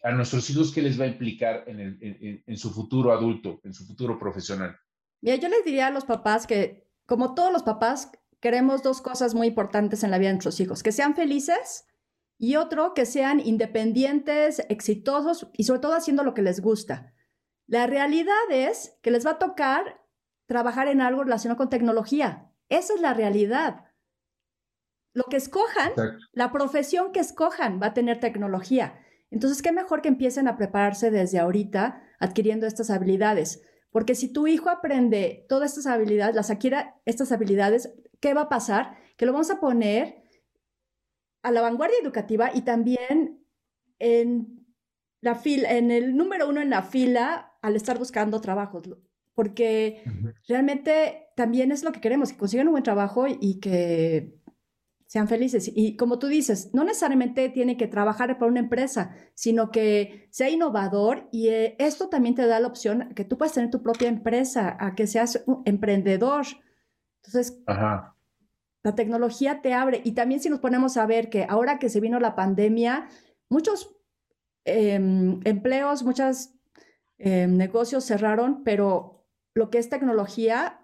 [0.02, 3.86] a nuestros hijos qué les va a implicar en, en, su futuro adulto, en su
[3.86, 4.76] futuro profesional?
[5.20, 8.10] Mira, yo les diría a los papás que, como todos los papás,
[8.40, 11.86] queremos dos cosas muy importantes en la vida de nuestros hijos, que sean felices
[12.38, 17.12] y otro, que sean independientes, exitosos y sobre todo haciendo lo que les gusta.
[17.66, 20.00] La realidad es que les va a tocar
[20.46, 22.50] trabajar en algo relacionado con tecnología.
[22.70, 23.84] Esa es la realidad.
[25.12, 25.92] Lo que escojan,
[26.32, 29.00] la profesión que escojan va a tener tecnología.
[29.30, 33.62] Entonces, qué mejor que empiecen a prepararse desde ahorita adquiriendo estas habilidades.
[33.90, 38.48] Porque si tu hijo aprende todas estas habilidades, las adquiere estas habilidades, ¿qué va a
[38.48, 38.96] pasar?
[39.16, 40.22] Que lo vamos a poner
[41.42, 43.44] a la vanguardia educativa y también
[43.98, 44.66] en
[45.20, 48.84] la fila, en el número uno en la fila al estar buscando trabajos.
[49.34, 50.02] Porque
[50.46, 54.39] realmente también es lo que queremos, que consigan un buen trabajo y que
[55.10, 55.68] sean felices.
[55.74, 60.48] Y como tú dices, no necesariamente tiene que trabajar para una empresa, sino que sea
[60.48, 64.08] innovador y eh, esto también te da la opción que tú puedes tener tu propia
[64.08, 66.46] empresa, a que seas un emprendedor.
[67.16, 70.00] Entonces, la tecnología te abre.
[70.04, 73.08] Y también si nos ponemos a ver que ahora que se vino la pandemia,
[73.48, 73.92] muchos
[74.64, 76.54] em, empleos, muchos
[77.18, 80.79] em, negocios cerraron, pero lo que es tecnología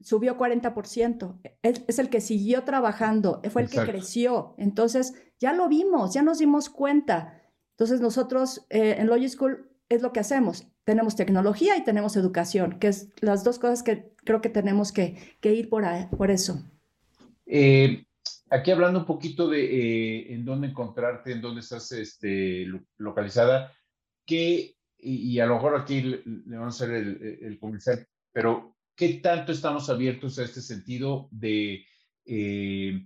[0.00, 1.40] subió 40%.
[1.62, 4.54] Es, el que siguió trabajando, fue el que creció.
[4.58, 7.40] Entonces, ya lo vimos, ya nos dimos cuenta.
[7.70, 10.66] Entonces, nosotros eh, en Logic School es lo que hacemos.
[10.84, 15.38] Tenemos tecnología y tenemos educación, que es las dos cosas que creo que tenemos que,
[15.42, 15.84] ir por,
[16.16, 16.62] por eso.
[17.46, 18.04] Eh,
[18.50, 22.66] aquí hablando un poquito de eh, en dónde encontrarte, en dónde estás este,
[22.98, 23.72] localizada,
[24.26, 29.14] que, y, a lo mejor aquí le, vamos a hacer el, el comercial, pero ¿qué
[29.14, 31.84] tanto estamos abiertos a este sentido de,
[32.24, 33.00] eh,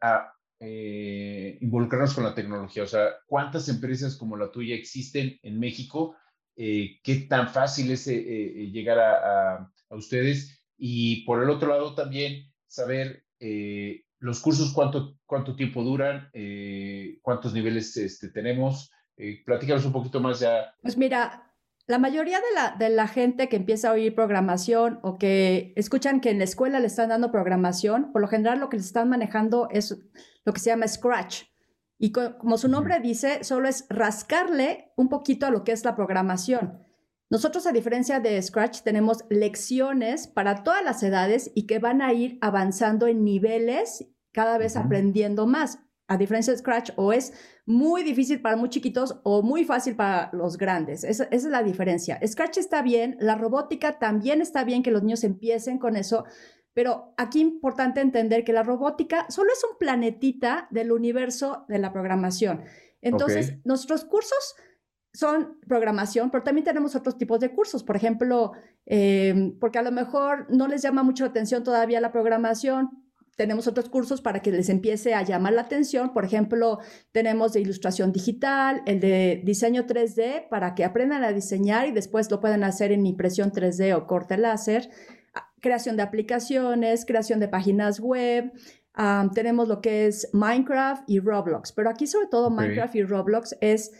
[0.00, 2.82] ah, eh, involucrarnos con la tecnología?
[2.82, 6.16] O sea, ¿cuántas empresas como la tuya existen en México?
[6.56, 10.62] Eh, ¿Qué tan fácil es llegar a, ustedes?
[10.76, 13.24] Y por el otro lado también saber
[14.18, 16.30] los cursos, cuánto, cuánto tiempo duran,
[17.22, 18.92] cuántos niveles este, tenemos.
[19.44, 20.74] platícanos un poquito más ya.
[20.82, 21.49] Pues mira,
[21.90, 26.20] la mayoría de la, de la, gente que empieza a oír programación o que escuchan
[26.20, 29.08] que en la escuela le están dando programación, por lo general lo que les están
[29.08, 29.98] manejando es
[30.44, 31.46] lo que se llama Scratch.
[31.98, 35.96] Y como su nombre dice, solo es rascarle un poquito a lo que es la
[35.96, 36.86] programación.
[37.28, 42.12] Nosotros, a diferencia de Scratch, tenemos lecciones para todas las edades y que van a
[42.12, 47.32] ir avanzando en niveles, cada vez aprendiendo más a diferencia de Scratch, o es
[47.66, 51.04] muy difícil para muy chiquitos o muy fácil para los grandes.
[51.04, 52.18] Esa, es la diferencia.
[52.26, 56.24] Scratch está bien, la robótica también está bien que los niños empiecen con eso,
[56.74, 61.92] pero aquí importante entender que la robótica solo es un planetita del universo de la
[61.92, 62.64] programación.
[63.02, 64.56] Entonces, nuestros cursos
[65.12, 67.84] son programación, pero también tenemos otros tipos de cursos.
[67.84, 68.50] Por ejemplo,
[68.84, 72.90] eh, porque a lo mejor no les llama mucho la atención todavía la programación,
[73.40, 76.12] tenemos otros cursos para que les empiece a llamar la atención.
[76.12, 76.78] Por ejemplo,
[77.10, 82.30] tenemos de ilustración digital, el de diseño 3D para que aprendan a diseñar y después
[82.30, 84.90] lo puedan hacer en impresión 3D o corte láser,
[85.32, 88.52] ah, creación de aplicaciones, creación de páginas web.
[89.32, 93.90] tenemos lo que es Minecraft y Roblox, pero aquí sobre todo Minecraft y Roblox es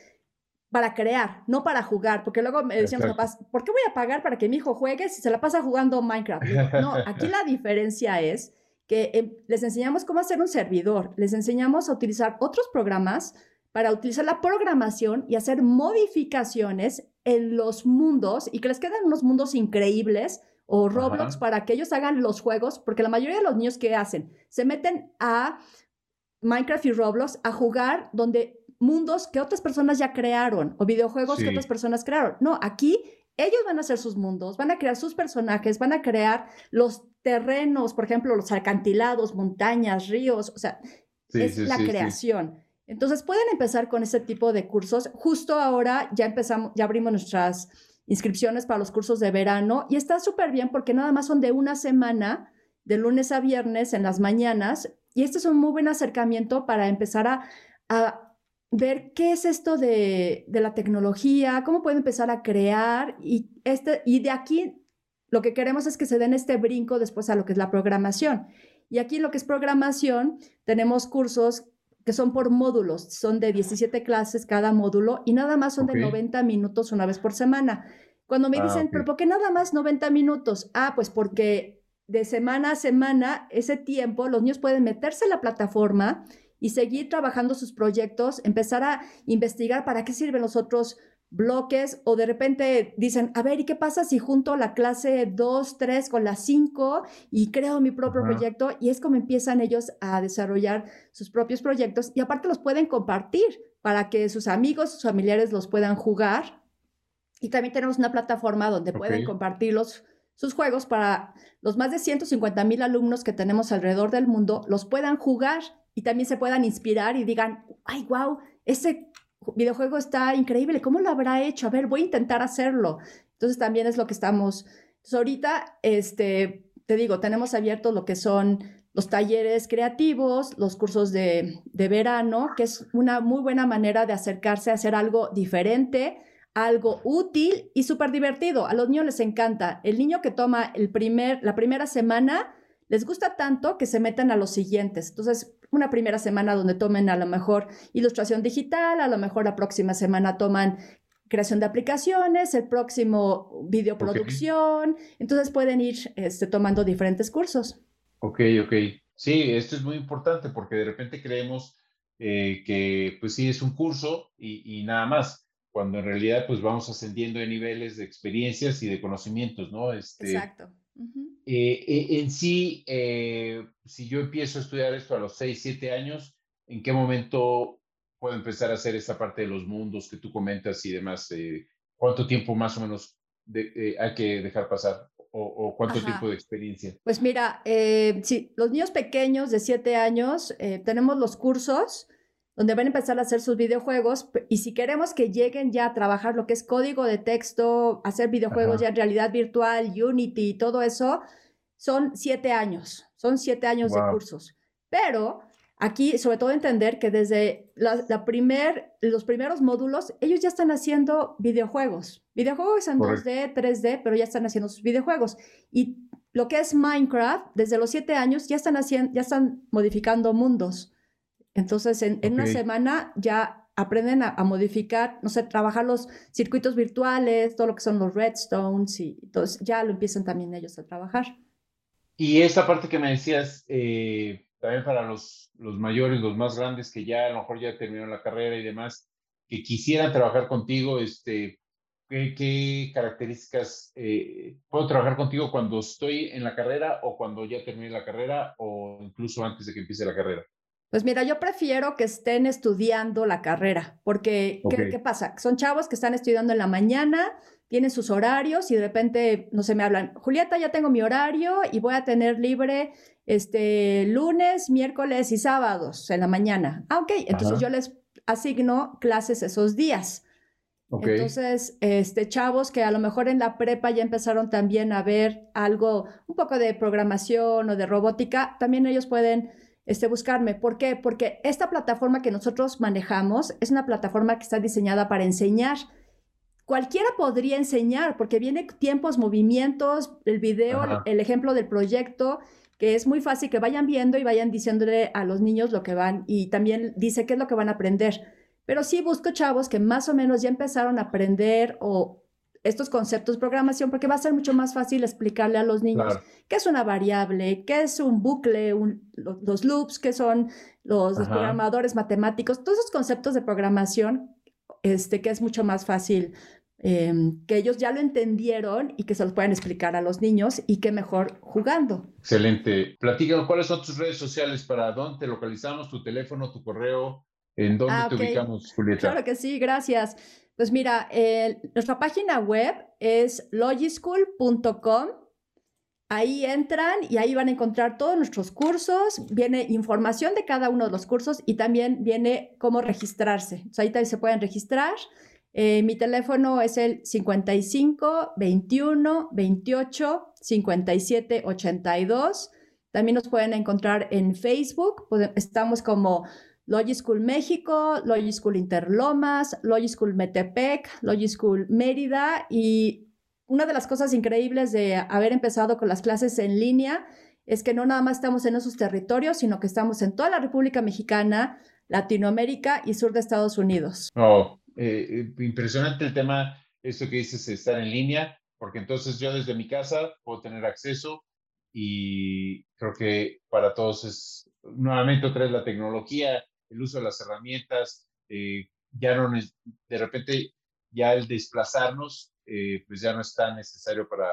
[0.71, 4.23] para crear, no para jugar, porque luego me decían papás, ¿por qué voy a pagar
[4.23, 6.45] para que mi hijo juegue si se la pasa jugando Minecraft?
[6.75, 8.53] No, aquí la diferencia es
[8.91, 13.35] que em, les enseñamos cómo hacer un servidor, les enseñamos a utilizar otros programas
[13.71, 19.23] para utilizar la programación y hacer modificaciones en los mundos y que les queden unos
[19.23, 23.55] mundos increíbles o Roblox para que ellos hagan los juegos, porque la mayoría de los
[23.55, 25.61] niños que hacen se meten a
[26.41, 31.51] Minecraft y Roblox a jugar donde mundos que otras personas ya crearon o videojuegos que
[31.51, 32.39] otras personas crearon.
[32.41, 33.05] No, aquí
[33.37, 37.05] ellos van a hacer sus mundos, van a crear sus personajes, van a crear los
[37.23, 40.81] terrenos, por ejemplo, los alcantilados, montañas, ríos, o sea,
[41.29, 42.59] es la creación.
[42.87, 45.11] Entonces pueden empezar con ese tipo de cursos.
[45.15, 47.69] Justo ahora ya empezamos, ya abrimos nuestras
[48.07, 51.53] inscripciones para los cursos de verano y está súper bien porque nada más son de
[51.53, 52.53] una semana,
[52.85, 56.89] de lunes a viernes en las mañanas, y este es un muy buen acercamiento para
[56.89, 57.49] empezar a,
[57.89, 58.30] a
[58.71, 64.03] ver qué es esto de, de, la tecnología, cómo pueden empezar a crear y, este,
[64.07, 64.81] y de aquí
[65.29, 67.71] lo que queremos es que se den este brinco después a lo que es la
[67.71, 68.47] programación.
[68.89, 71.65] Y aquí en lo que es programación, tenemos cursos
[72.05, 75.95] que son por módulos, son de 17 clases cada módulo y nada más son de
[75.95, 77.87] 90 minutos una vez por semana.
[78.27, 80.71] Cuando me ah, dicen, pero ¿por qué nada más 90 minutos?
[80.75, 85.41] Ah, pues porque de semana a semana, ese tiempo, los niños pueden meterse en la
[85.41, 86.25] plataforma
[86.61, 90.99] y seguir trabajando sus proyectos, empezar a investigar para qué sirven los otros
[91.31, 95.79] bloques o de repente dicen, a ver, ¿y qué pasa si junto la clase 2,
[95.79, 98.71] 3 con la 5 y creo mi propio proyecto?
[98.81, 103.45] Y es como empiezan ellos a desarrollar sus propios proyectos y aparte los pueden compartir
[103.81, 106.63] para que sus amigos, sus familiares los puedan jugar.
[107.41, 109.75] Y también tenemos una plataforma donde pueden compartir
[110.35, 114.85] sus juegos para los más de 150 mil alumnos que tenemos alrededor del mundo, los
[114.85, 115.63] puedan jugar
[115.95, 119.11] y también se puedan inspirar y digan, ay, wow, ese
[119.57, 121.67] videojuego está increíble, ¿cómo lo habrá hecho?
[121.67, 122.99] A ver, voy a intentar hacerlo.
[123.33, 124.67] Entonces también es lo que estamos,
[125.01, 128.59] entonces, ahorita, este, te digo, tenemos abierto lo que son
[128.93, 134.13] los talleres creativos, los cursos de, de verano, que es una muy buena manera de
[134.13, 136.19] acercarse a hacer algo diferente,
[136.53, 138.67] algo útil y súper divertido.
[138.67, 139.81] A los niños les encanta.
[139.85, 142.55] El niño que toma el primer, la primera semana
[142.91, 145.11] les gusta tanto que se meten a los siguientes.
[145.11, 149.55] Entonces, una primera semana donde tomen a lo mejor ilustración digital, a lo mejor la
[149.55, 150.79] próxima semana toman
[151.29, 154.97] creación de aplicaciones, el próximo videoproducción.
[155.21, 157.81] Entonces pueden ir este, tomando diferentes cursos.
[158.19, 158.75] Ok, ok.
[159.15, 161.79] Sí, esto es muy importante porque de repente creemos
[162.19, 166.91] eh, que pues sí es un curso y, nada más, cuando en realidad pues vamos
[166.91, 169.93] ascendiendo de niveles de experiencias y de conocimientos, ¿no?
[169.93, 170.73] Este, Exacto.
[171.47, 175.93] Eh, eh, en sí, eh, si yo empiezo a estudiar esto a los 6, 7
[175.93, 177.81] años, ¿en qué momento
[178.19, 181.29] puedo empezar a hacer esta parte de los mundos que tú comentas y demás?
[181.97, 183.19] ¿Cuánto tiempo más o menos
[183.53, 185.09] hay que dejar pasar?
[185.33, 186.95] ¿O, cuánto tiempo de experiencia?
[187.05, 192.09] Pues mira, si los niños pequeños de 7 años, tenemos los cursos
[192.57, 195.95] donde van a empezar a hacer sus videojuegos y si queremos que lleguen ya a
[195.95, 200.59] trabajar lo que es código de texto, hacer videojuegos ya en realidad virtual, Unity y
[200.59, 201.23] todo eso,
[201.77, 204.55] son siete años, son siete años de cursos.
[204.91, 205.41] Pero
[205.79, 211.37] aquí, sobre todo, entender que desde la, primer, los primeros módulos, ellos ya están haciendo
[211.39, 212.23] videojuegos.
[212.35, 215.39] Videojuegos en 2D, 3D, pero ya están haciendo sus videojuegos.
[215.71, 215.97] Y
[216.33, 220.93] lo que es Minecraft, desde los siete años, ya están, haciendo, ya están modificando mundos.
[221.55, 227.69] Entonces, en, una semana ya aprenden a, modificar, no sé, trabajar los circuitos virtuales, todo
[227.69, 231.37] lo que son los redstones y entonces ya lo empiezan también ellos a trabajar.
[232.17, 236.93] Y esta parte que me decías, eh, también para los, los mayores, los más grandes
[236.93, 239.09] que ya a lo mejor ya terminaron la carrera y demás,
[239.49, 241.59] que quisieran trabajar contigo, este,
[242.09, 247.91] ¿qué, características eh, puedo trabajar contigo cuando estoy en la carrera o cuando ya termine
[247.91, 250.45] la carrera o incluso antes de que empiece la carrera?
[250.91, 255.35] Pues mira, yo prefiero que estén estudiando la carrera, porque ¿qué, pasa?
[255.39, 257.31] Son chavos que están estudiando en la mañana,
[257.69, 261.61] tienen sus horarios y de repente, no sé, me hablan, Julieta, ya tengo mi horario
[261.71, 262.93] y voy a tener libre
[263.25, 266.85] este lunes, miércoles y sábados en la mañana.
[266.89, 270.25] Ah, ok, entonces yo les asigno clases esos días.
[270.91, 275.49] Entonces, este, chavos que a lo mejor en la prepa ya empezaron también a ver
[275.55, 279.53] algo, un poco de programación o de robótica, también ellos pueden
[279.87, 280.55] este, buscarme.
[280.55, 280.97] ¿Por qué?
[280.97, 285.79] Porque esta plataforma que nosotros manejamos es una plataforma que está diseñada para enseñar.
[286.65, 292.39] Cualquiera podría enseñar porque viene tiempos, movimientos, el video, el ejemplo del proyecto,
[292.79, 295.95] que es muy fácil que vayan viendo y vayan diciéndole a los niños lo que
[295.95, 298.21] van y también dice qué es lo que van a aprender.
[298.67, 302.23] Pero sí busco chavos que más o menos ya empezaron a aprender o
[302.63, 306.19] estos conceptos de programación porque va a ser mucho más fácil explicarle a los niños
[306.49, 308.75] qué es una variable, qué es un bucle,
[309.15, 310.51] los loops, qué son
[310.85, 314.31] los programadores matemáticos, todos esos conceptos de programación,
[314.83, 316.33] este, que es mucho más fácil
[316.79, 320.63] em, que ellos ya lo entendieron y que se los puedan explicar a los niños
[320.67, 322.13] y qué mejor jugando.
[322.19, 322.97] Excelente.
[322.99, 327.77] Platícanos cuáles son tus redes sociales, para dónde te localizamos, tu teléfono, tu correo, en
[327.79, 329.11] dónde ah, te ubicamos, Julieta.
[329.11, 330.17] Claro que sí, gracias.
[330.61, 331.09] Pues mira,
[331.75, 335.07] nuestra página web es logischool.com.
[336.11, 340.85] Ahí entran y ahí van a encontrar todos nuestros cursos, viene información de cada uno
[340.85, 343.65] de los cursos y también viene cómo registrarse.
[343.79, 344.93] ahí también se pueden registrar.
[345.55, 352.51] Eh, mi teléfono es el 55 21 28 57 82.
[352.91, 355.09] También nos pueden encontrar en Facebook.
[355.37, 356.27] Estamos como
[356.71, 363.09] Logischool México, Logischool Interlomas, Logischool Metepec, Logischool Mérida y
[363.49, 367.05] una de las cosas increíbles de haber empezado con las clases en línea
[367.45, 370.39] es que no nada más estamos en esos territorios, sino que estamos en toda la
[370.39, 374.09] República Mexicana, Latinoamérica y sur de Estados Unidos.
[374.15, 379.57] Oh, eh, impresionante el tema, esto que dices, estar en línea, porque entonces yo desde
[379.57, 381.25] mi casa puedo tener acceso
[381.73, 387.21] y creo que para todos es nuevamente otra vez la tecnología, el uso de las
[387.21, 390.55] herramientas, eh, ya no, de repente
[390.91, 394.29] ya el desplazarnos, eh, pues ya no es tan necesario para,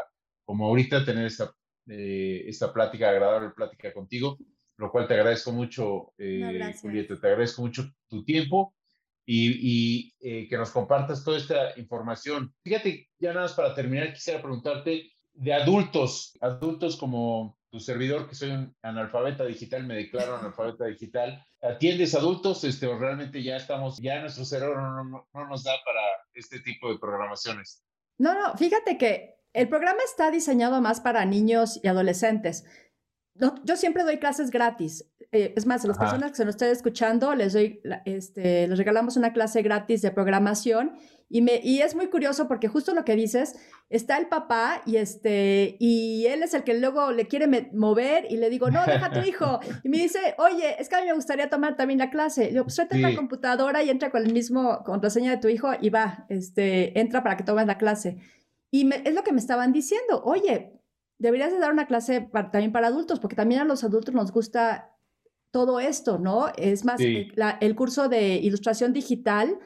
[0.45, 1.53] como ahorita, tener esta,
[1.87, 4.37] eh, esta plática, agradable plática contigo,
[4.77, 6.13] lo cual te agradezco mucho,
[6.81, 8.75] Julieta, te agradezco mucho tu tiempo
[9.25, 12.53] y, y que nos compartas toda esta información.
[12.63, 18.35] Fíjate, ya nada más para terminar, quisiera preguntarte de adultos, adultos como tu servidor, que
[18.35, 23.99] soy un analfabeta digital, me declaro analfabeta digital, ¿atiendes adultos este, o realmente ya estamos,
[24.01, 26.01] ya nuestro cerebro no, no, nos da para
[26.33, 27.83] este tipo de programaciones?
[28.17, 32.65] No, no, fíjate que el programa está diseñado más para niños y adolescentes.
[33.63, 35.11] yo siempre doy clases gratis.
[35.31, 38.77] Eh, es más, a las personas que se nos estén escuchando, les, doy, este, les
[38.77, 40.93] regalamos una clase gratis de programación
[41.29, 43.55] y, me, y es muy curioso porque justo lo que dices,
[43.89, 48.37] está el papá y, este, y él es el que luego le quiere mover y
[48.37, 49.59] le digo, no, deja a tu hijo.
[49.83, 52.45] Y me dice, oye, es que a mí me gustaría tomar también la clase.
[52.45, 55.71] Le digo, pues suelta la computadora y entra con el mismo contraseña de tu hijo
[55.81, 58.17] y va, este, entra para que tomes la clase.
[58.71, 60.71] Y es lo que me estaban diciendo, oye,
[61.17, 64.93] deberías de dar una clase también para adultos, porque también a los adultos nos gusta
[65.51, 66.47] todo esto, ¿no?
[66.57, 69.57] Es más, el, el curso de ilustración digital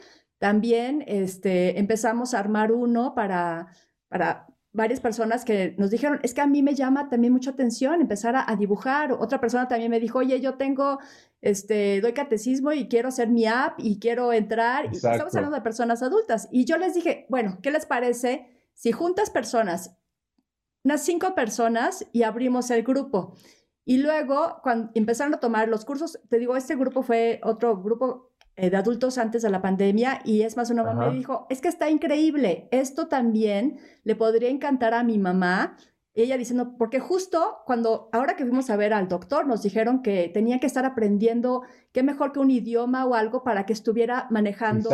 [0.42, 3.68] también este, empezamos a armar uno para,
[4.08, 8.02] para varias personas que nos dijeron, es que a mí me llama también mucha atención
[8.02, 9.12] empezar a, dibujar.
[9.12, 11.00] Otra persona también me dijo, oye, yo tengo,
[11.42, 14.86] este, doy catecismo y quiero hacer mi app y quiero entrar.
[14.92, 16.48] Y estamos hablando de personas adultas.
[16.52, 19.98] Y yo les dije, bueno, ¿qué les parece si juntas personas,
[20.84, 23.36] unas cinco personas y abrimos el grupo?
[23.86, 28.32] Y luego, cuando empezaron a tomar los cursos, te digo, este grupo fue otro grupo
[28.58, 31.62] eh, de adultos antes de la pandemia y es más, una mamá me dijo, es
[31.62, 35.78] que está increíble, esto también le podría encantar a mi mamá.
[36.14, 40.30] ella diciendo, porque justo cuando, ahora que fuimos a ver al doctor, nos dijeron que
[40.34, 41.64] tenía que estar aprendiendo,
[41.94, 44.90] qué mejor que un idioma o algo para que estuviera manejando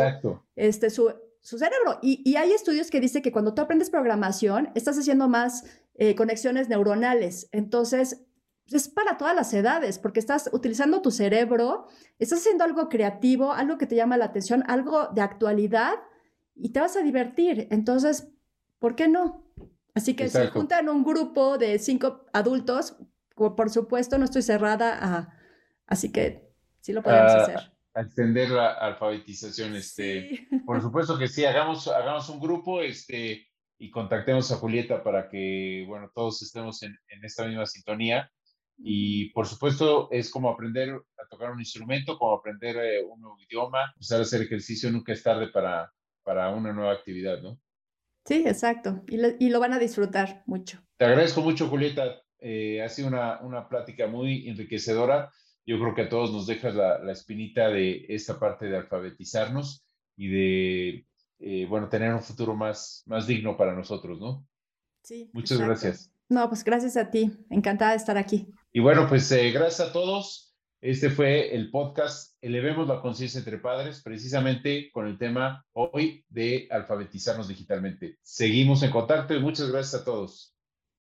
[0.54, 1.98] este, su, su cerebro.
[2.00, 5.64] Y, y, hay estudios que dicen que cuando tú aprendes programación, estás haciendo más
[5.96, 7.48] eh, conexiones neuronales.
[7.50, 8.27] Entonces,
[8.76, 11.86] es para todas las edades, porque estás utilizando tu cerebro,
[12.18, 15.94] estás haciendo algo creativo, algo que te llama la atención, algo de actualidad
[16.54, 17.68] y te vas a divertir.
[17.70, 18.28] Entonces,
[18.78, 19.44] ¿por qué no?
[19.94, 22.96] Así que si juntan un grupo de cinco adultos,
[23.34, 25.34] por supuesto no estoy cerrada a...
[25.86, 27.72] Así que sí lo podemos hacer.
[27.94, 29.74] A extender la alfabetización.
[29.76, 33.48] Este, Por supuesto que sí, hagamos, hagamos un grupo este,
[33.78, 38.30] y contactemos a Julieta para que, bueno, todos estemos en, en esta misma sintonía
[38.78, 43.36] y por supuesto es como aprender a tocar un instrumento, como aprender eh, un nuevo
[43.40, 47.58] idioma, empezar a hacer ejercicio, nunca es tarde para, para una nueva actividad, ¿no?
[48.24, 49.02] Sí, exacto.
[49.08, 50.80] Y lo, y lo van a disfrutar mucho.
[50.96, 52.22] Te agradezco mucho, Julieta.
[52.40, 55.32] Eh, ha sido una, una plática muy enriquecedora.
[55.66, 59.84] Yo creo que a todos nos dejas la, la espinita de esta parte de alfabetizarnos
[60.16, 61.06] y de,
[61.40, 64.46] eh, bueno, tener un futuro más, más digno para nosotros, ¿no?
[65.02, 65.30] Sí.
[65.32, 66.12] Muchas gracias.
[66.28, 67.32] No, pues gracias a ti.
[67.48, 68.46] Encantada de estar aquí.
[68.72, 70.54] Y bueno, pues eh, gracias a todos.
[70.80, 76.68] Este fue el podcast Elevemos la conciencia entre padres, precisamente con el tema hoy de
[76.70, 78.18] alfabetizarnos digitalmente.
[78.22, 80.57] Seguimos en contacto y muchas gracias a todos.